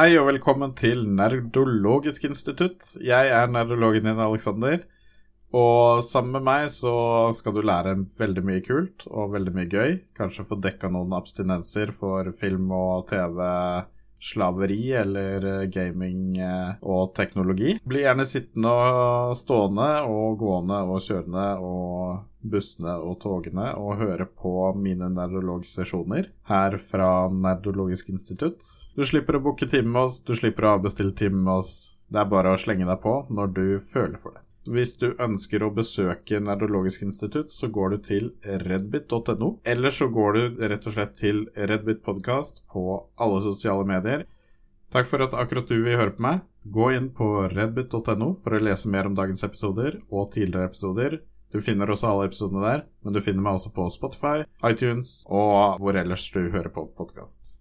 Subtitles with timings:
[0.00, 2.86] Hei og velkommen til Nerdologisk institutt.
[3.04, 4.86] Jeg er nerdologen din, Aleksander.
[5.52, 6.94] Og sammen med meg så
[7.36, 9.98] skal du lære veldig mye kult og veldig mye gøy.
[10.16, 13.44] Kanskje få dekka noen abstinenser for film og TV,
[14.30, 17.76] slaveri eller gaming eh, og teknologi.
[17.84, 24.26] Bli gjerne sittende og stående og gående og kjørende og bussene og togene og høre
[24.26, 28.64] på mine nerdologsesjoner her fra Nerdologisk institutt.
[28.96, 31.72] Du slipper å booke time med oss, du slipper å avbestille time med oss.
[32.10, 34.44] Det er bare å slenge deg på når du føler for det.
[34.70, 39.54] Hvis du ønsker å besøke Nerdologisk institutt, så går du til redbit.no.
[39.64, 42.84] Eller så går du rett og slett til Redbit Podcast på
[43.16, 44.26] alle sosiale medier.
[44.92, 46.44] Takk for at akkurat du vil høre på meg.
[46.68, 51.20] Gå inn på redbit.no for å lese mer om dagens episoder og tidligere episoder.
[51.52, 55.80] Du finner også alle episodene der, men du finner meg også på Spotify, iTunes og
[55.82, 57.56] hvor ellers du hører på podkast.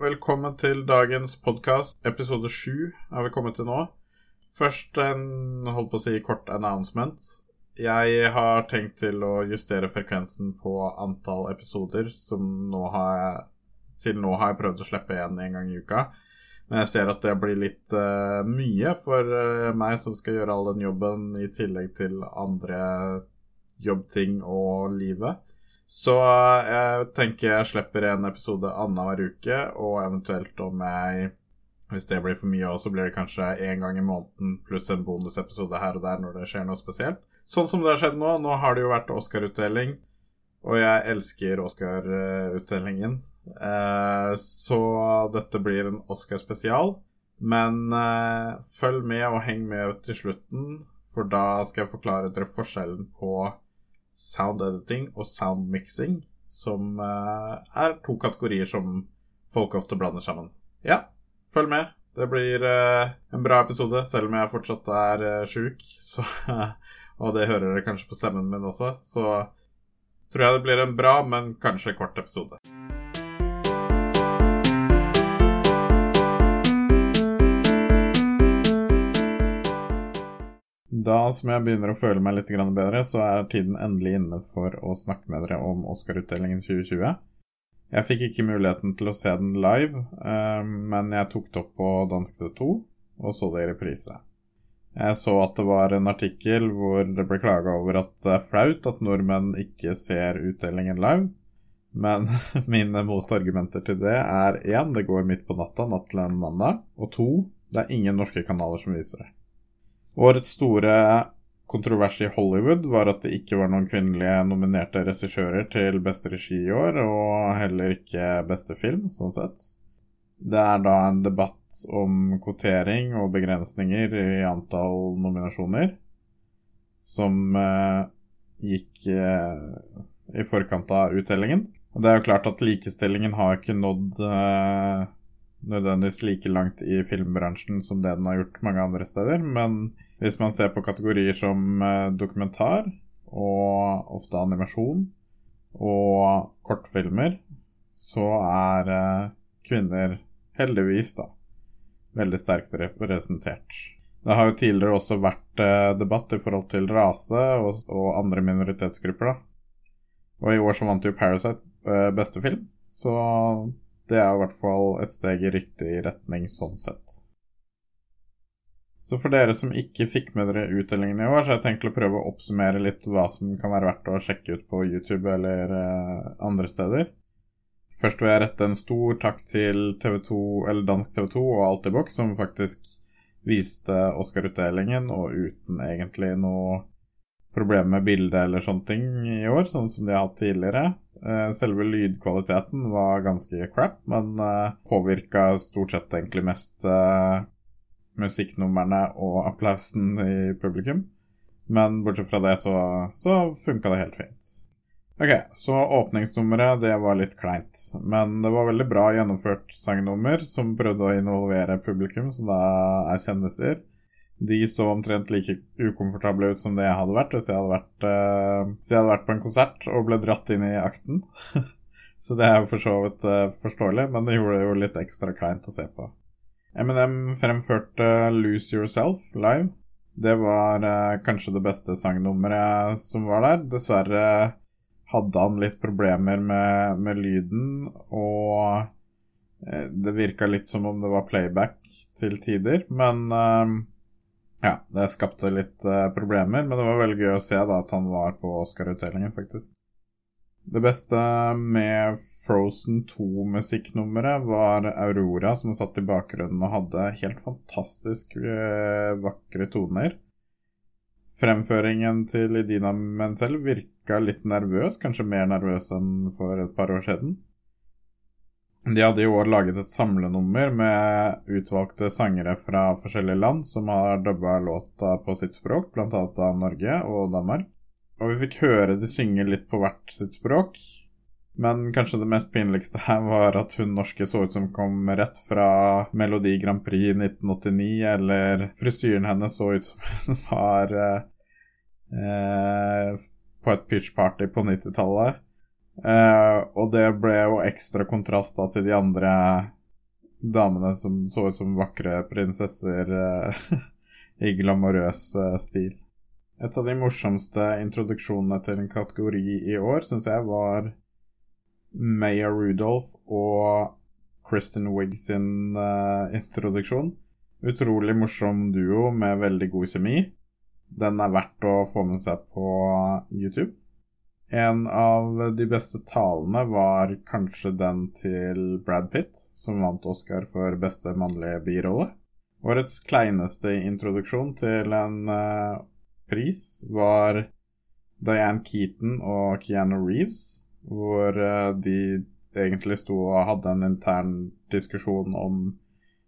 [0.00, 1.98] Velkommen til dagens podkast.
[2.06, 3.82] Episode sju er vi kommet til nå.
[4.56, 7.20] Først en holdt på å si kort announcement.
[7.76, 13.44] Jeg har tenkt til å justere frekvensen på antall episoder som nå har jeg
[13.96, 16.02] Til nå har jeg prøvd å slippe igjen en gang i uka.
[16.68, 20.52] Men jeg ser at det blir litt uh, mye for uh, meg som skal gjøre
[20.52, 22.80] all den jobben, i tillegg til andre
[23.80, 25.40] jobbting og livet.
[25.88, 26.16] Så
[26.66, 31.32] jeg tenker jeg slipper en episode annenhver uke, og eventuelt om jeg
[31.88, 34.90] Hvis det blir for mye òg, så blir det kanskje én gang i måneden pluss
[34.90, 37.22] en bonusepisode her og der når det skjer noe spesielt.
[37.46, 38.32] Sånn som det har skjedd nå.
[38.42, 39.94] Nå har det jo vært Oscar-utdeling,
[40.66, 43.20] og jeg elsker Oscar-utdelingen.
[43.54, 44.80] Eh, så
[45.34, 46.96] dette blir en Oscar-spesial.
[47.38, 52.48] Men eh, følg med og heng med til slutten, for da skal jeg forklare dere
[52.50, 53.46] forskjellen på
[54.16, 59.02] sound editing og sound mixing, som uh, er to kategorier som
[59.52, 60.48] folk ofte blander sammen.
[60.86, 61.02] Ja,
[61.52, 61.92] følg med.
[62.16, 65.82] Det blir en bra episode, selv om jeg fortsatt er sjuk.
[65.84, 66.24] Så,
[67.18, 68.92] og det hører dere kanskje på stemmen min også.
[68.98, 69.24] Så
[70.32, 72.58] tror jeg det blir en bra, men kanskje kort episode.
[81.06, 84.74] Da som jeg begynner å føle meg litt bedre, så er tiden endelig inne for
[84.82, 87.14] å snakke med dere om Oscar-utdelingen 2020.
[87.94, 90.02] Jeg fikk ikke muligheten til å se den live,
[90.66, 92.70] men jeg tok det opp på Dansk TV2
[93.22, 94.18] og så det i reprise.
[94.96, 98.46] Jeg så at det var en artikkel hvor det ble klaga over at det er
[98.46, 101.28] flaut at nordmenn ikke ser utdelingen live.
[101.96, 102.28] Men
[102.72, 106.80] mine motargumenter til det er én, det går midt på natta natt til en mandag.
[106.96, 107.28] Og to,
[107.72, 109.30] det er ingen norske kanaler som viser det.
[110.16, 110.96] Årets store
[111.66, 116.62] kontrovers i Hollywood var at det ikke var noen kvinnelige nominerte regissører til beste regi
[116.62, 119.72] i år, og heller ikke beste film, sånn sett.
[120.36, 125.94] Det er da en debatt om kvotering og begrensninger i antall nominasjoner
[127.06, 128.02] som eh,
[128.66, 130.02] gikk eh,
[130.36, 131.66] i forkant av uttellingen.
[131.96, 135.06] Og det er jo klart at likestillingen har ikke nådd eh,
[135.66, 140.38] nødvendigvis like langt i filmbransjen som det den har gjort mange andre steder, men hvis
[140.40, 141.82] man ser på kategorier som
[142.16, 142.86] dokumentar
[143.26, 145.02] og ofte animasjon
[145.76, 147.34] og kortfilmer,
[147.92, 148.92] så er
[149.66, 150.16] kvinner
[150.58, 151.30] heldigvis da
[152.16, 153.80] veldig sterkt representert.
[154.26, 158.42] Det har jo tidligere også vært eh, debatt i forhold til rase og, og andre
[158.46, 159.36] minoritetsgrupper, da.
[160.42, 161.62] Og i år så vant jo Parasite
[162.16, 163.12] beste film, så
[164.10, 167.22] det er i hvert fall et steg i riktig retning sånn sett.
[169.06, 171.86] Så for dere som ikke fikk med dere utdelingen i år, så har jeg tenkt
[171.86, 175.30] å prøve å oppsummere litt hva som kan være verdt å sjekke ut på YouTube
[175.30, 177.12] eller uh, andre steder.
[177.96, 180.38] Først vil jeg rette en stor takk til TV2,
[180.68, 182.84] eller dansk TV2 og Altibox, som faktisk
[183.46, 186.82] viste Oscar-utdelingen, og uten egentlig noe
[187.56, 189.04] problem med bildet eller sånne ting
[189.38, 190.84] i år, sånn som de har hatt tidligere.
[191.24, 197.46] Eh, selve lydkvaliteten var ganske crap, men uh, påvirka stort sett egentlig mest uh,
[198.20, 201.06] musikknumrene og applausen i publikum.
[201.66, 202.76] Men bortsett fra det så,
[203.16, 204.45] så funka det helt fint.
[205.16, 207.78] Ok, så åpningsnummeret, det var litt kleint.
[208.04, 212.58] Men det var veldig bra gjennomført sangnummer som prøvde å involvere publikum, så da
[213.14, 213.78] er kjendiser.
[214.36, 218.04] De så omtrent like ukomfortable ut som det jeg hadde vært hvis jeg hadde vært,
[218.04, 221.22] uh, jeg hadde vært på en konsert og ble dratt inn i akten.
[222.26, 225.00] så det er jo for så vidt uh, forståelig, men det gjorde det jo litt
[225.00, 226.10] ekstra kleint å se på.
[226.76, 229.70] Eminem fremførte Lose Yourself live.
[230.12, 233.64] Det var uh, kanskje det beste sangnummeret som var der.
[233.72, 234.28] Dessverre
[235.12, 238.86] hadde han litt problemer med, med lyden, og
[239.66, 241.78] eh, det virka litt som om det var playback
[242.18, 242.82] til tider.
[242.90, 243.76] Men eh,
[244.66, 246.66] ja, det skapte litt eh, problemer.
[246.66, 249.72] Men det var veldig gøy å se da at han var på Oscar-utdelingen, faktisk.
[250.66, 251.18] Det beste
[251.54, 259.68] med Frozen 2-musikknummeret var Aurora, som satt i bakgrunnen og hadde helt fantastisk øh, vakre
[259.70, 260.16] toner.
[261.36, 267.04] Fremføringen til Idina Menzel virka litt nervøs, kanskje mer nervøs enn for et par år
[267.04, 267.34] siden.
[268.86, 274.22] De hadde i år laget et samlenummer med utvalgte sangere fra forskjellige land som har
[274.22, 276.06] dubba låta på sitt språk, bl.a.
[276.22, 277.66] av Norge og Danmark.
[278.22, 280.78] Og vi fikk høre de synge litt på hvert sitt språk.
[281.58, 285.38] Men kanskje det mest pinligste her var at hun norske så ut som kom rett
[285.40, 285.68] fra
[286.12, 291.22] Melodi Grand Prix 1989, eller frisyren hennes så ut som hun var eh,
[292.20, 293.24] eh,
[293.64, 295.40] på et pitchparty på 90-tallet.
[296.04, 299.32] Eh, og det ble jo ekstra kontrast da til de andre
[300.44, 303.64] damene som så ut som vakre prinsesser eh,
[304.50, 305.96] i glamorøs eh, stil.
[306.60, 310.92] Et av de morsomste introduksjonene til en kategori i år syns jeg var
[311.96, 313.96] Maya Rudolph og
[314.46, 317.14] Kristin Wigg sin uh, introduksjon.
[317.66, 320.20] Utrolig morsom duo med veldig god kjemi.
[320.86, 322.68] Den er verdt å få med seg på
[323.34, 323.72] YouTube.
[324.48, 330.76] En av de beste talene var kanskje den til Brad Pitt, som vant Oscar for
[330.78, 332.12] beste mannlige birolle.
[332.66, 335.82] Årets kleineste introduksjon til en uh,
[336.30, 337.42] pris var
[338.22, 341.98] Diane Keaton og Keanu Reeves, hvor eh, de
[342.56, 344.36] egentlig sto og hadde en intern
[344.72, 345.64] diskusjon om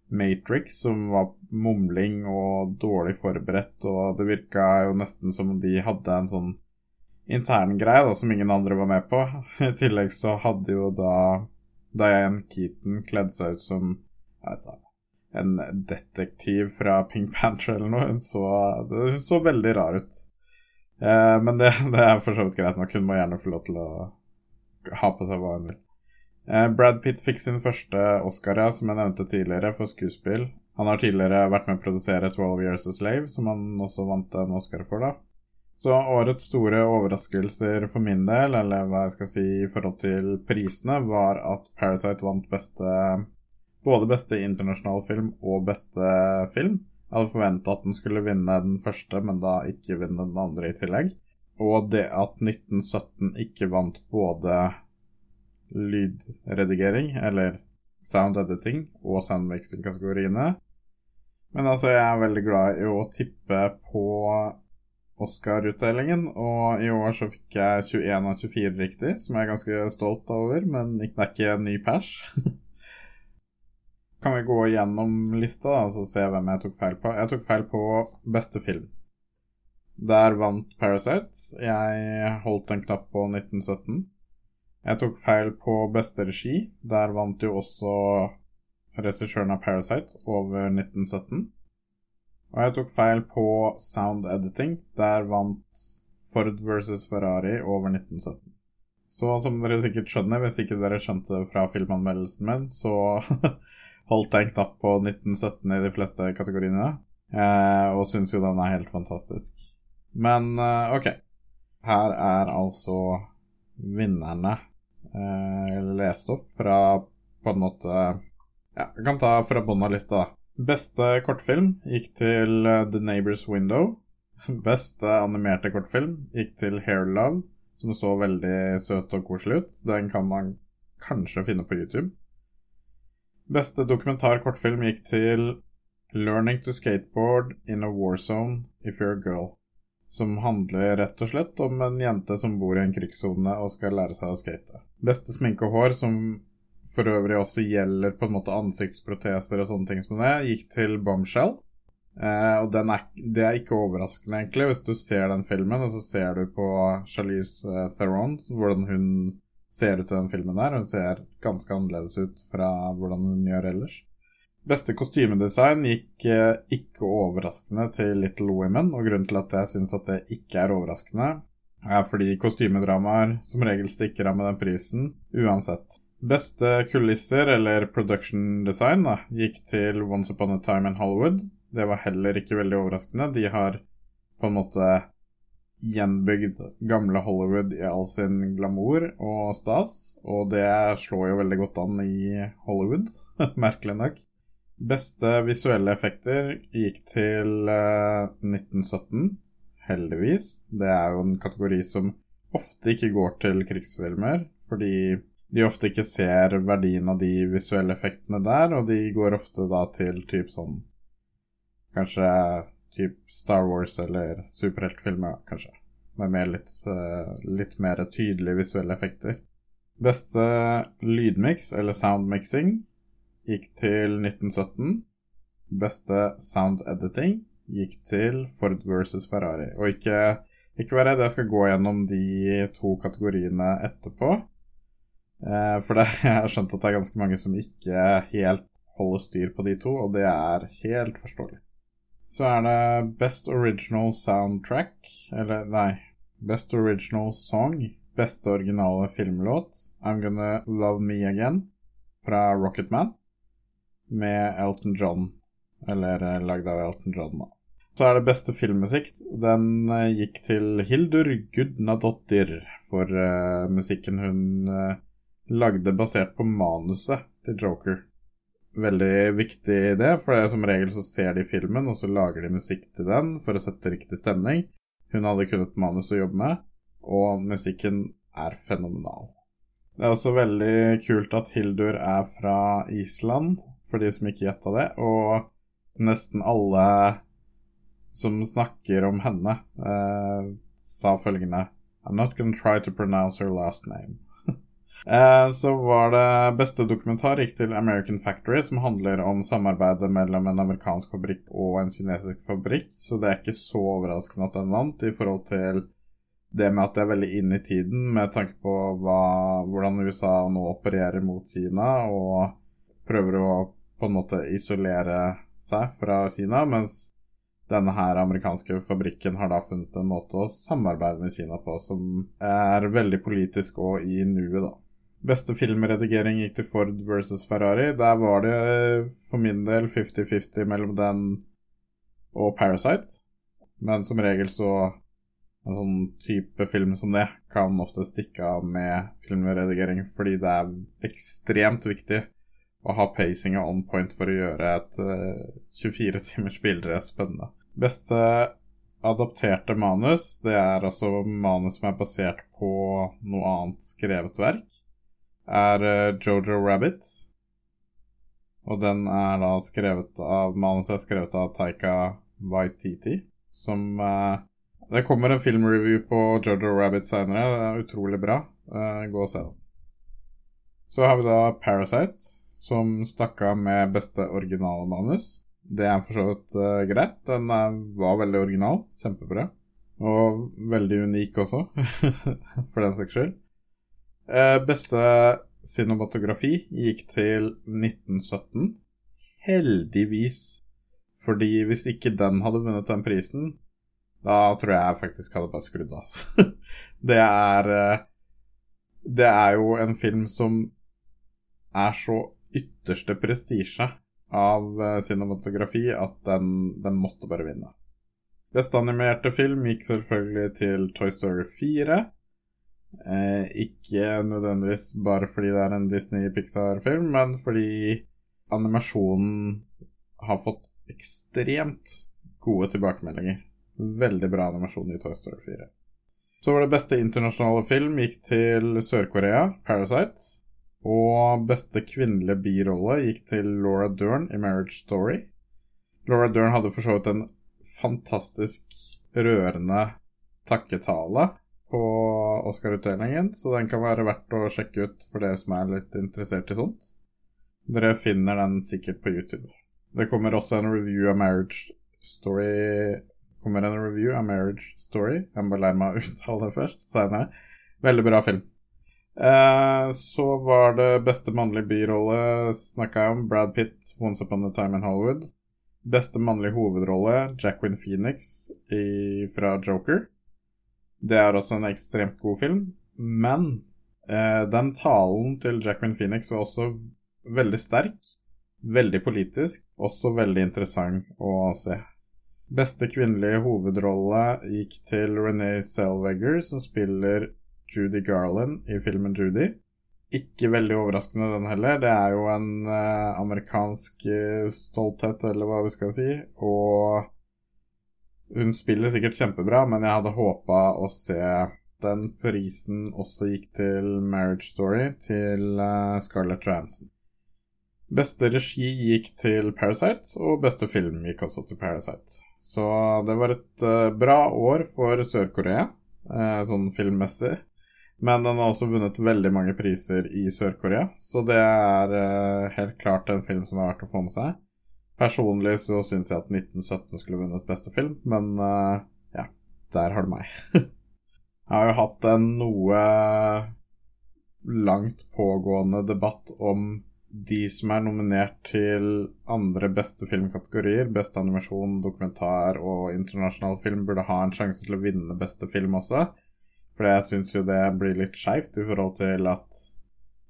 [0.09, 5.77] Matrix, som var mumling og dårlig forberedt, og det virka jo nesten som om de
[5.85, 6.51] hadde en sånn
[7.29, 9.21] intern greie da, som ingen andre var med på.
[9.69, 11.15] I tillegg så hadde jo da
[11.99, 13.97] Diane Keaton kledd seg ut som
[14.39, 14.85] jeg vet ikke,
[15.39, 18.09] en detektiv fra Pink Panther eller noe.
[18.09, 18.45] Hun så,
[18.91, 20.23] hun så veldig rar ut.
[21.01, 22.95] Eh, men det, det, er for så vidt greit nok.
[22.95, 23.89] Hun må gjerne få lov til å
[25.01, 25.79] ha på seg hva hun vil.
[26.49, 30.49] Eh, Brad Pitt fikk sin første Oscar, som jeg nevnte tidligere, for skuespill.
[30.79, 34.37] Han har tidligere vært med å produsere 12 Years a Slave, som han også vant
[34.39, 35.17] en Oscar for, da.
[35.79, 40.31] Så årets store overraskelser for min del, eller hva jeg skal si i forhold til
[40.47, 42.95] prisene, var at Parasite vant beste
[43.87, 46.09] både beste internasjonale film og beste
[46.55, 46.81] film.
[47.09, 50.73] Jeg hadde forventa at den skulle vinne den første, men da ikke vinne den andre
[50.73, 51.15] i tillegg.
[51.59, 54.59] Og det at 1917 ikke vant både
[55.75, 57.59] lydredigering, eller
[58.07, 60.55] sound editing, og sound mixing-kategoriene.
[61.57, 63.61] Men altså, jeg er veldig glad i å tippe
[63.91, 64.07] på
[65.19, 69.91] Oscar-utdelingen, og i år så fikk jeg 21 av 24 riktig, som jeg er ganske
[69.97, 72.13] stolt over, men det er ikke en ny pers.
[74.23, 77.15] kan vi gå gjennom lista da, og se hvem jeg tok feil på.
[77.19, 77.83] Jeg tok feil på
[78.39, 78.89] beste film.
[79.99, 81.59] Der vant Parasite.
[81.59, 84.05] Jeg holdt en knapp på 1917.
[84.87, 86.69] Jeg tok feil på beste regi.
[86.87, 87.95] Der vant jo også
[88.99, 91.49] regissøren av Parasite over 1917.
[92.55, 93.47] Og jeg tok feil på
[93.83, 94.79] sound editing.
[94.97, 95.83] Der vant
[96.31, 98.55] Ford versus Ferrari over 1917.
[99.09, 102.93] Så som dere sikkert skjønner, hvis ikke dere skjønte fra filmanmeldelsen min, så
[104.13, 106.91] holdt jeg en knapp på 1917 i de fleste kategoriene,
[107.33, 109.68] eh, og syns jo den er helt fantastisk.
[110.19, 111.07] Men eh, ok.
[111.87, 112.99] Her er altså
[113.79, 114.57] vinnerne
[115.15, 116.99] eh, lest opp fra
[117.45, 120.25] på en måte Ja, jeg kan ta fra bunnen av lista.
[120.59, 123.93] Beste kortfilm gikk til uh, The Neighbors Window.
[124.69, 127.45] Beste animerte kortfilm gikk til Hair Love,
[127.79, 129.77] som så veldig søt og koselig ut.
[129.87, 130.57] Den kan man
[131.03, 132.11] kanskje finne på YouTube.
[133.51, 135.47] Beste dokumentar-kortfilm gikk til
[136.15, 139.59] Learning to Skateboard in a War Zone if you're a girl.
[140.09, 143.97] Som handler rett og slett om en jente som bor i en krigssone og skal
[143.99, 144.83] lære seg å skate.
[145.05, 146.15] Beste sminke og hår, som
[146.89, 150.97] for øvrig også gjelder på en måte ansiktsproteser og sånne ting som det, gikk til
[151.05, 151.59] Bombshell.
[152.19, 153.05] Eh, og er,
[153.37, 156.69] det er ikke overraskende, egentlig, hvis du ser den filmen, og så ser du på
[157.07, 159.05] Charlize eh, Theron, hvordan hun
[159.71, 160.75] ser ut i den filmen der.
[160.81, 164.01] Hun ser ganske annerledes ut fra hvordan hun gjør ellers.
[164.69, 169.95] Beste kostymedesign gikk eh, ikke overraskende til Little Women, og grunnen til at jeg syns
[169.97, 171.29] at det ikke er overraskende,
[171.89, 175.97] er fordi kostymedramaer som regel stikker av med den prisen uansett.
[176.21, 181.47] Beste kulisser, eller production design, da, gikk til Once Upon a Time in Hollywood.
[181.73, 183.31] Det var heller ikke veldig overraskende.
[183.39, 183.81] De har
[184.39, 184.93] på en måte
[185.79, 186.61] gjenbygd
[186.91, 190.69] gamle Hollywood i all sin glamour og stas, og det
[191.01, 193.15] slår jo veldig godt an i Hollywood,
[193.67, 194.27] merkelig nok.
[194.79, 199.33] Beste visuelle effekter gikk til uh, 1917,
[199.89, 200.69] heldigvis.
[200.71, 202.13] Det er jo en kategori som
[202.55, 205.19] ofte ikke går til krigsfilmer, fordi
[205.49, 209.83] de ofte ikke ser verdien av de visuelle effektene der, og de går ofte da
[209.95, 210.83] til typ sånn
[211.97, 212.29] Kanskje
[212.95, 215.73] typ Star Wars eller superheltfilmer, kanskje.
[216.21, 219.41] Med mer litt, eh, litt mer tydelige visuelle effekter.
[219.99, 220.45] Beste
[221.03, 222.85] lydmiks, eller soundmixing,
[223.49, 225.03] gikk til 1917.
[225.81, 229.71] Beste sound editing gikk til Ford versus Ferrari.
[229.77, 230.39] Og ikke,
[230.81, 234.33] ikke vær redd, jeg skal gå gjennom de to kategoriene etterpå.
[235.45, 238.67] Eh, for det, jeg har skjønt at det er ganske mange som ikke helt
[238.99, 241.61] holder styr på de to, og det er helt forståelig.
[242.29, 244.97] Så er det Best Original Soundtrack,
[245.39, 245.91] eller nei
[246.45, 247.79] Best Original Song.
[248.19, 251.69] Beste originale filmlåt, I'm Gonna Love Me Again,
[252.27, 253.13] fra Rocketman,
[254.11, 255.31] med Elton John.
[255.89, 257.51] Eller eh, lagd av Elton John, da.
[257.99, 259.11] Så er det beste filmmusikk.
[259.43, 262.53] Den eh, gikk til Hildur Gudnadottir
[262.89, 265.01] for uh, musikken hun uh,
[265.51, 268.05] lagde basert på manuset til Joker.
[268.79, 272.87] Veldig viktig det, for som regel så ser de filmen, og så lager de musikk
[272.95, 274.69] til den for å sette riktig stemning.
[275.13, 276.63] Hun hadde kunnet manus å jobbe med,
[277.03, 278.05] og musikken
[278.39, 279.33] er fenomenal.
[279.99, 282.59] Det er også veldig kult at Hildur er fra
[282.95, 283.59] Island,
[283.91, 285.49] for de som ikke gjetta det, og
[285.99, 286.85] nesten alle
[288.15, 291.69] som snakker om henne, eh, sa følgende
[292.07, 294.19] I'm not gonna try to pronounce her last name.
[295.07, 300.47] Eh, så var det beste dokumentar gikk til American Factory, som handler om samarbeidet mellom
[300.49, 304.73] en amerikansk fabrikk og en kinesisk fabrikk, så det er ikke så overraskende at den
[304.73, 305.83] vant, i forhold til
[306.51, 309.21] det med at det er veldig inn i tiden, med tanke på hva,
[309.69, 312.57] hvordan USA nå opererer mot Kina og
[313.09, 313.51] prøver å
[313.99, 315.21] på en måte isolere
[315.59, 316.99] seg fra Kina, mens
[317.69, 322.29] denne her amerikanske fabrikken har da funnet en måte å samarbeide med Kina på som
[322.41, 324.73] er veldig politisk og i nuet, da.
[325.29, 327.91] Beste filmredigering gikk til Ford versus Ferrari.
[327.99, 328.59] Der var det
[329.27, 331.25] for min del 50-50 mellom den
[332.39, 333.25] og Parasite.
[333.83, 334.73] Men som regel så
[335.69, 340.71] En sånn type film som det kan ofte stikke av med filmredigering fordi det er
[341.05, 342.23] ekstremt viktig
[342.89, 347.51] å ha pacinga on point for å gjøre et uh, eh, 24 timers bilde spennende.
[347.79, 348.19] Beste
[349.07, 352.71] adapterte manus, det er altså manus som er basert på
[353.23, 354.81] noe annet skrevet verk,
[355.49, 357.05] er uh, Jojo Rabbit.
[358.69, 361.93] Og den er da skrevet av Manuset er skrevet av Taika
[362.53, 363.15] Waititi,
[363.51, 364.41] som uh,
[364.93, 367.47] Det kommer en filmreview på Jojo Rabbit seinere.
[367.71, 368.43] Er utrolig bra.
[368.69, 369.57] Uh, gå og se den.
[370.89, 372.17] Så har vi da Parasite,
[372.59, 375.45] som stakk av med beste originale manus.
[375.63, 377.19] Det er for så vidt uh, greit.
[377.29, 378.81] Den er, var veldig original.
[378.99, 379.47] Kjempebra.
[379.99, 381.65] Og veldig unik også,
[382.73, 383.37] for den saks skyld.
[384.31, 385.03] Uh, beste
[385.67, 388.73] cinematografi gikk til 1917.
[389.47, 390.41] Heldigvis.
[391.19, 393.53] Fordi hvis ikke den hadde vunnet den prisen,
[394.27, 396.11] da tror jeg faktisk hadde bare skrudd av.
[397.11, 397.71] det er
[399.03, 400.61] Det er jo en film som
[401.75, 402.19] er så
[402.55, 403.89] ytterste prestisje
[404.33, 407.73] av uh, cinematografi at den, den, måtte bare vinne.
[408.55, 411.99] Beste animerte film gikk selvfølgelig til Toy Story 4.
[412.89, 417.99] Eh, ikke nødvendigvis bare fordi det er en Disney-Pixar-film, men fordi
[418.57, 419.59] animasjonen
[420.25, 421.93] har fått ekstremt
[422.41, 423.43] gode tilbakemeldinger.
[423.77, 425.69] Veldig bra animasjon i Toy Story 4.
[426.41, 430.48] Så var det beste internasjonale film gikk til Sør-Korea, Parasite.
[430.87, 435.25] Og beste kvinnelige birolle gikk til Laura Dern i Marriage Story.
[436.09, 437.25] Laura Dern hadde for så vidt en
[437.67, 438.79] fantastisk
[439.17, 439.83] rørende
[440.49, 441.27] takketale
[441.69, 441.83] på
[442.49, 446.55] Oscar-utdelingen, så den kan være verdt å sjekke ut for dere som er litt interessert
[446.55, 446.95] i sånt.
[447.69, 449.51] Dere finner den sikkert på YouTube.
[449.93, 453.03] Det kommer også en review av Marriage Story
[453.43, 455.23] kommer en review av Marriage Story.
[455.35, 457.29] Jeg må lære meg å uttale det først seinere.
[457.85, 458.43] Veldig bra film.
[459.19, 463.29] Eh, så var det beste mannlige birolle snakka jeg om.
[463.29, 465.31] Brad Pitt, 'Once Upon a Time in Hollywood'.
[465.85, 470.07] Beste mannlige hovedrolle, Jacqueline Phoenix i, fra Joker.
[471.01, 473.63] Det er også en ekstremt god film, men
[474.09, 476.71] Eh, den talen til Jacqueline Phoenix var også
[477.37, 478.15] veldig sterk.
[478.65, 479.67] Veldig politisk.
[479.77, 481.77] Også veldig interessant å se.
[482.49, 487.29] Beste kvinnelige hovedrolle gikk til Renee Selweger, som spiller
[487.69, 489.53] Judy Garland i filmen Judy.
[490.15, 491.77] Ikke veldig overraskende, den heller.
[491.83, 496.09] Det er jo en eh, amerikansk eh, stolthet, eller hva vi skal si.
[496.41, 497.09] Og
[498.39, 501.21] hun spiller sikkert kjempebra, men jeg hadde håpa å se
[501.83, 506.91] den prisen også gikk til Marriage Story, til uh, Scarlett Johansson.
[507.89, 512.21] Beste regi gikk til Parasite, og beste film gikk også til Parasite.
[512.43, 512.65] Så
[513.09, 515.69] det var et uh, bra år for Sør-Korea,
[516.11, 517.39] uh, sånn filmmessig.
[518.05, 523.11] Men den har også vunnet veldig mange priser i Sør-Korea, så det er helt klart
[523.11, 524.37] en film som er verdt å få med seg.
[524.99, 529.27] Personlig så syns jeg at 1917 skulle vunnet beste film, men ja,
[529.75, 530.31] der har du meg.
[531.49, 532.79] Jeg har jo hatt en noe
[534.45, 542.61] langt pågående debatt om de som er nominert til andre beste filmkategorier, beste animasjon, dokumentar
[542.61, 546.05] og internasjonal film, burde ha en sjanse til å vinne beste film også.
[546.79, 549.63] For jeg syns jo det blir litt skeivt i forhold til at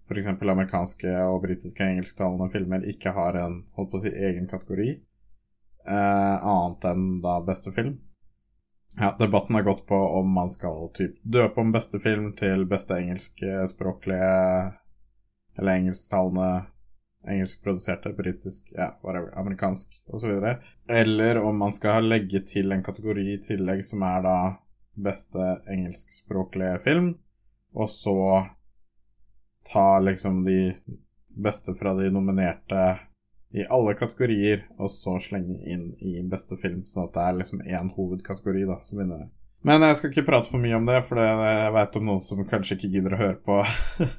[0.09, 0.31] f.eks.
[0.33, 4.95] amerikanske og britiske engelsktalende filmer ikke har en holdt på å si, egen kategori,
[5.85, 7.99] eh, annet enn da beste film.
[8.97, 12.97] Ja, debatten har gått på om man skal typ døpe om beste film til beste
[12.97, 14.33] engelskspråklige
[15.59, 16.49] Eller engelsktalende
[17.29, 20.31] Engelskproduserte, britisk, ja, whatever, amerikansk osv.
[20.89, 24.37] Eller om man skal legge til en kategori i tillegg som er da
[25.05, 27.13] beste engelskspråklige film,
[27.75, 28.17] og så
[29.69, 30.75] ta liksom de
[31.39, 32.99] beste fra de nominerte
[33.51, 37.63] i alle kategorier, og så slenge inn i beste film, sånn at det er liksom
[37.65, 39.29] én hovedkategori da, som vinner.
[39.67, 42.45] Men jeg skal ikke prate for mye om det, for jeg veit om noen som
[42.47, 43.63] kanskje ikke gidder å høre på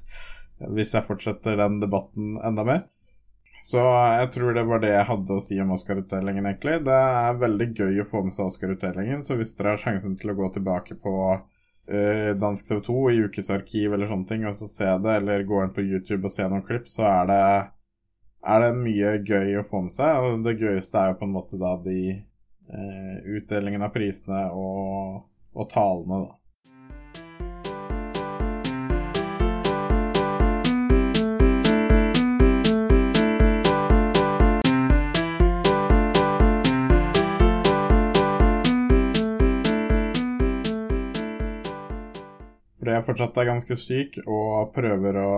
[0.75, 2.81] hvis jeg fortsetter den debatten enda mer.
[3.59, 6.77] Så jeg tror det var det jeg hadde å si om Oscar-utdelingen, egentlig.
[6.87, 10.31] Det er veldig gøy å få med seg Oscar-utdelingen, så hvis dere har sjansen til
[10.31, 14.69] å gå tilbake på uh, Dansk TV 2 i ukesarkiv eller sånne ting, og så
[14.71, 17.43] se det, eller gå inn på YouTube og se noen klipp, så er det
[18.39, 20.23] er det mye gøy å få med seg.
[20.23, 25.25] Og det gøyeste er jo på en måte da de eh, utdelingen av prisene og,
[25.53, 26.38] og talene, da.
[42.89, 45.34] Fordi jeg fortsatt er ganske syk og prøver å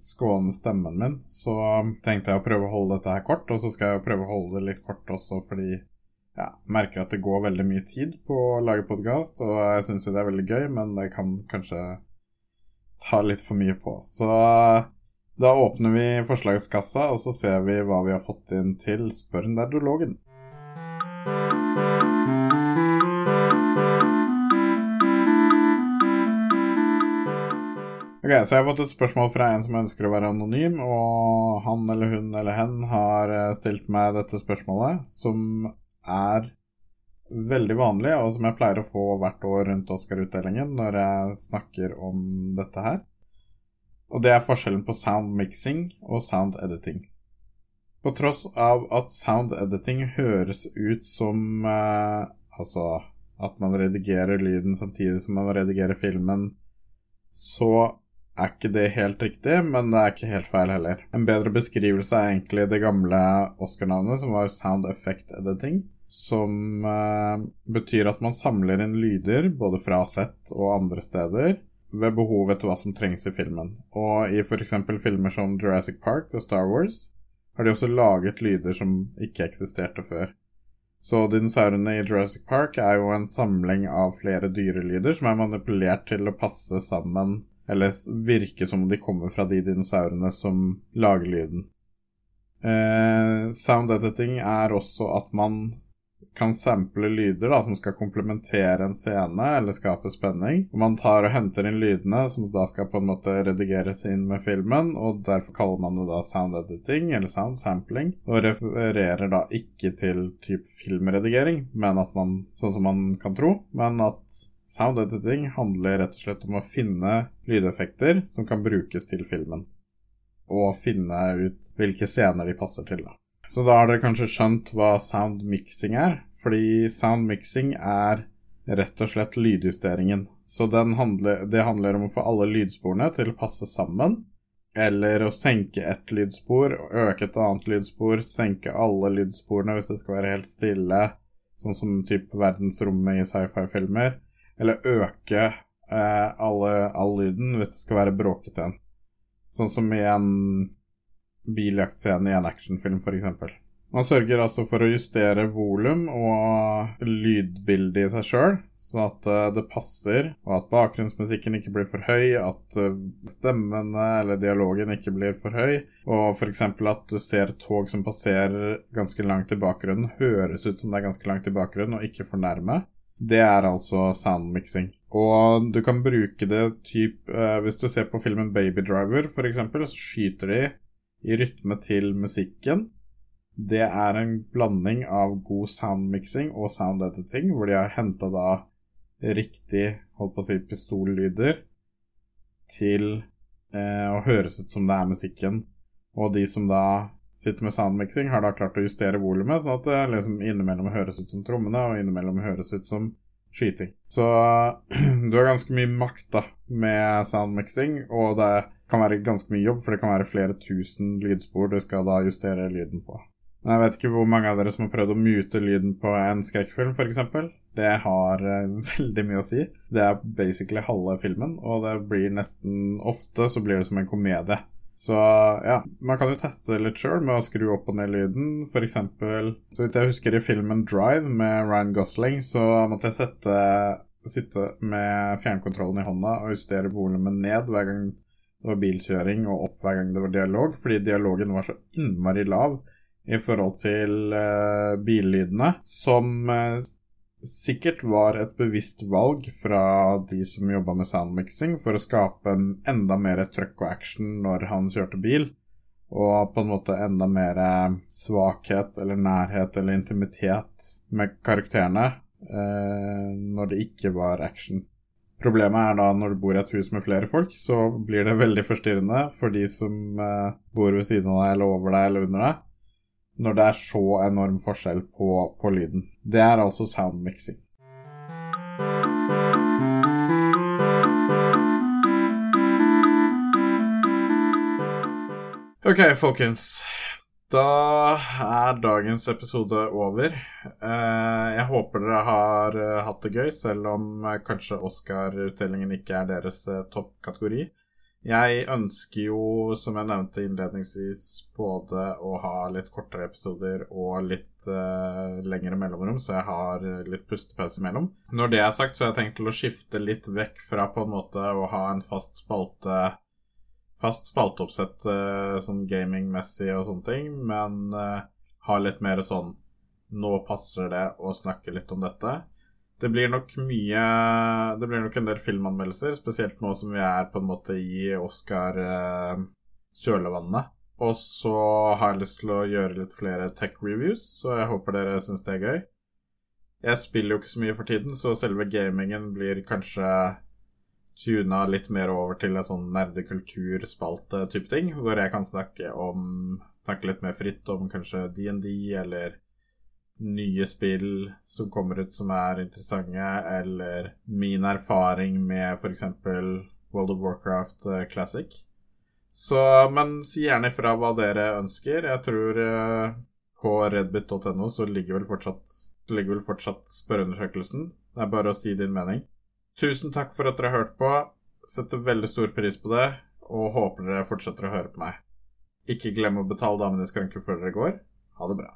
[0.00, 1.52] skåne stemmen min, så
[2.00, 3.44] tenkte jeg å prøve å holde dette her kort.
[3.52, 7.12] Og så skal jeg prøve å holde det litt kort også fordi jeg merker at
[7.12, 10.30] det går veldig mye tid på å lage podkast, og jeg syns jo det er
[10.30, 11.82] veldig gøy, men det kan kanskje
[13.04, 13.98] ta litt for mye på.
[14.08, 14.32] Så
[15.36, 19.52] da åpner vi forslagskassa, og så ser vi hva vi har fått inn til Spør
[19.52, 20.16] nerdologen.
[28.26, 31.60] Ok, Så jeg har fått et spørsmål fra en som ønsker å være anonym, og
[31.62, 35.68] han eller hun eller hen har eh, stilt meg dette spørsmålet, som
[36.02, 36.48] er
[37.30, 41.94] veldig vanlig, og som jeg pleier å få hvert år rundt Oscar-utdelingen når jeg snakker
[42.02, 42.24] om
[42.58, 42.96] dette her.
[44.10, 47.04] Og det er forskjellen på sound mixing og sound editing.
[48.02, 52.24] På tross av at sound editing høres ut som eh,
[52.56, 52.88] Altså
[53.36, 56.46] at man redigerer lyden samtidig som man redigerer filmen,
[57.30, 58.00] så
[58.36, 61.02] er ikke det helt riktig, men det er ikke helt feil heller.
[61.16, 63.20] En bedre beskrivelse er egentlig det gamle
[63.62, 65.84] Oscar-navnet, som var Sound Effect Editing.
[66.06, 71.56] Som eh, betyr at man samler inn lyder både fra sett og andre steder
[71.90, 73.74] ved behov etter hva som trengs i filmen.
[73.96, 74.76] Og i f.eks.
[75.02, 77.08] filmer som Jurassic Park og Star Wars
[77.56, 80.30] har de også laget lyder som ikke eksisterte før.
[81.06, 86.06] Så dinosaurene i Jurassic Park er jo en samling av flere dyrelyder som er manipulert
[86.10, 87.92] til å passe sammen eller
[88.26, 91.66] virke som de kommer fra de dinosaurene som lager lyden.
[92.64, 95.74] Eh, sound editing er også at man
[96.36, 100.66] kan sample lyder da, som skal komplementere en scene eller skape spenning.
[100.72, 104.26] Og man tar og henter inn lydene som da skal på en måte redigeres inn
[104.30, 109.30] med filmen, og derfor kaller man det da sound editing eller sound sampling, og refererer
[109.32, 114.44] da ikke til typ filmredigering, men at man, sånn som man kan tro, men at
[114.66, 117.10] Sound editing handler rett og slett om å finne
[117.46, 119.62] lydeffekter som kan brukes til filmen,
[120.50, 123.04] og finne ut hvilke scener de passer til.
[123.06, 123.14] Da.
[123.46, 128.24] Så da har dere kanskje skjønt hva sound mixing er, fordi sound mixing er
[128.66, 130.26] rett og slett lydjusteringen.
[130.44, 134.24] Så handler, det handler om å få alle lydsporene til å passe sammen.
[134.76, 140.18] Eller å senke ett lydspor, øke et annet lydspor, senke alle lydsporene hvis det skal
[140.18, 140.98] være helt stille,
[141.62, 144.18] sånn som type verdensrommet i sci-fi-filmer.
[144.60, 148.76] Eller øke eh, alle, all lyden hvis det skal være bråkete en.
[149.54, 150.28] Sånn som i en
[151.46, 153.54] biljaktscene i en actionfilm, f.eks.
[153.94, 159.46] Man sørger altså for å justere volum og lydbildet i seg sjøl, sånn at eh,
[159.56, 162.98] det passer, og at bakgrunnsmusikken ikke blir for høy, at eh,
[163.30, 166.64] stemmene eller dialogen ikke blir for høy, og f.eks.
[166.66, 171.08] at du ser tog som passerer ganske langt i bakgrunnen, høres ut som det er
[171.08, 172.82] ganske langt i bakgrunnen, og ikke for nærme.
[173.16, 174.90] Det er altså soundmixing.
[175.16, 179.62] Og du kan bruke det typ eh, Hvis du ser på filmen Baby Driver, f.eks.,
[179.62, 180.60] så skyter de
[181.26, 182.86] i rytme til musikken
[183.56, 188.48] det er en blanding av god soundmixing og sound editing, hvor de har henta da
[189.36, 189.86] riktig
[190.20, 191.62] holdt på å si pistollyder
[192.68, 193.06] til
[193.72, 195.62] eh, å høres ut som det er musikken.
[196.16, 196.82] Og de som da
[197.36, 201.20] sitter med soundmixing, har da klart å justere volumet, sånn at det liksom innimellom høres
[201.20, 203.10] ut som trommene, og innimellom høres ut som
[203.56, 203.94] skyting.
[204.12, 204.24] Så
[205.30, 208.52] du har ganske mye makt da med soundmixing, og det
[208.90, 212.20] kan være ganske mye jobb, for det kan være flere tusen lydspor du skal da
[212.26, 213.18] justere lyden på.
[213.66, 216.44] Jeg vet ikke hvor mange av dere som har prøvd å mute lyden på en
[216.46, 217.18] skrekkfilm, f.eks.
[217.76, 219.66] Det har uh, veldig mye å si.
[219.90, 224.08] Det er basically halve filmen, og det blir nesten ofte så blir det som en
[224.08, 224.60] komedie.
[224.96, 225.16] Så
[225.66, 228.62] ja, man kan jo teste det litt sjøl med å skru opp og ned lyden.
[228.80, 233.56] Eksempel, så vidt jeg husker i filmen Drive med Ryan Gosling, så måtte jeg sette,
[234.24, 238.06] sitte med fjernkontrollen i hånda og justere volumet ned hver gang
[238.66, 242.42] det var bilkjøring, og opp hver gang det var dialog, fordi dialogen var så innmari
[242.48, 242.80] lav
[243.26, 246.82] i forhold til uh, billydene, som uh,
[247.46, 249.84] sikkert var et bevisst valg fra
[250.30, 254.66] de som jobba med soundmixing, for å skape en enda mer trøkk og action når
[254.72, 255.52] han kjørte bil.
[256.10, 257.58] Og på en måte enda mer
[258.10, 262.08] svakhet eller nærhet eller intimitet med karakterene
[262.50, 264.82] uh, når det ikke var action.
[265.42, 268.38] Problemet er da når du bor i et hus med flere folk, så blir det
[268.40, 270.16] veldig forstyrrende for de som
[270.74, 272.62] bor ved siden av deg eller over deg eller under deg
[273.36, 276.08] når det er så enorm forskjell på, på lyden.
[276.24, 277.60] Det er altså soundmixing.
[285.86, 286.82] Ok, folkens.
[287.46, 290.32] Da er dagens episode over.
[290.66, 296.16] Eh, jeg håper dere har eh, hatt det gøy, selv om eh, kanskje Oscar-utdelingen ikke
[296.18, 297.68] er deres toppkategori.
[298.26, 299.42] Jeg ønsker jo,
[299.78, 301.20] som jeg nevnte innledningsvis,
[301.54, 307.22] både å ha litt kortere episoder og litt uh, lengre mellomrom, så jeg har litt
[307.30, 308.08] pustepause imellom.
[308.34, 311.06] Når det er sagt, så har jeg tenkt til å skifte litt vekk fra på
[311.06, 312.98] en måte å ha en fast spalte
[313.96, 318.26] Fast spalteoppsett uh, sånn gamingmessig og sånne ting, men har
[318.66, 319.54] ha litt mer sånn
[320.06, 322.32] Nå passer det å snakke litt om dette.
[323.00, 324.04] Det blir nok mye
[324.80, 328.14] Det blir nok en del filmanmeldelser, spesielt nå som vi er på en måte i
[328.16, 330.64] Oscar-kjølvannet.
[330.64, 330.70] Eh,
[331.04, 331.52] og så
[332.00, 335.52] har jeg lyst til å gjøre litt flere tech-reviews, så jeg håper dere syns det
[335.56, 335.78] er gøy.
[336.86, 340.08] Jeg spiller jo ikke så mye for tiden, så selve gamingen blir kanskje
[341.16, 347.08] tuna litt mer over til en sånn nerdekulturspalte-type ting, hvor jeg kan snakke om Snakke
[347.08, 349.32] litt mer fritt om kanskje DND eller
[350.22, 353.24] nye spill som kommer ut som er interessante,
[353.58, 356.04] eller min erfaring med f.eks.
[356.94, 358.54] World of Warcraft eh, Classic.
[359.32, 362.06] Så, men si gjerne ifra hva dere ønsker.
[362.08, 363.16] Jeg tror uh,
[363.60, 365.74] på redbit.no så ligger vel fortsatt,
[366.08, 367.90] ligger vel fortsatt spørreundersøkelsen.
[368.16, 369.26] Det er bare å si din mening.
[369.76, 371.12] Tusen takk for at dere har hørt på.
[371.68, 373.10] Setter veldig stor pris på det,
[373.44, 375.18] og håper dere fortsetter å høre på meg.
[375.92, 377.98] Ikke glem å betale damene i skranken før dere går.
[378.40, 378.70] Ha det bra.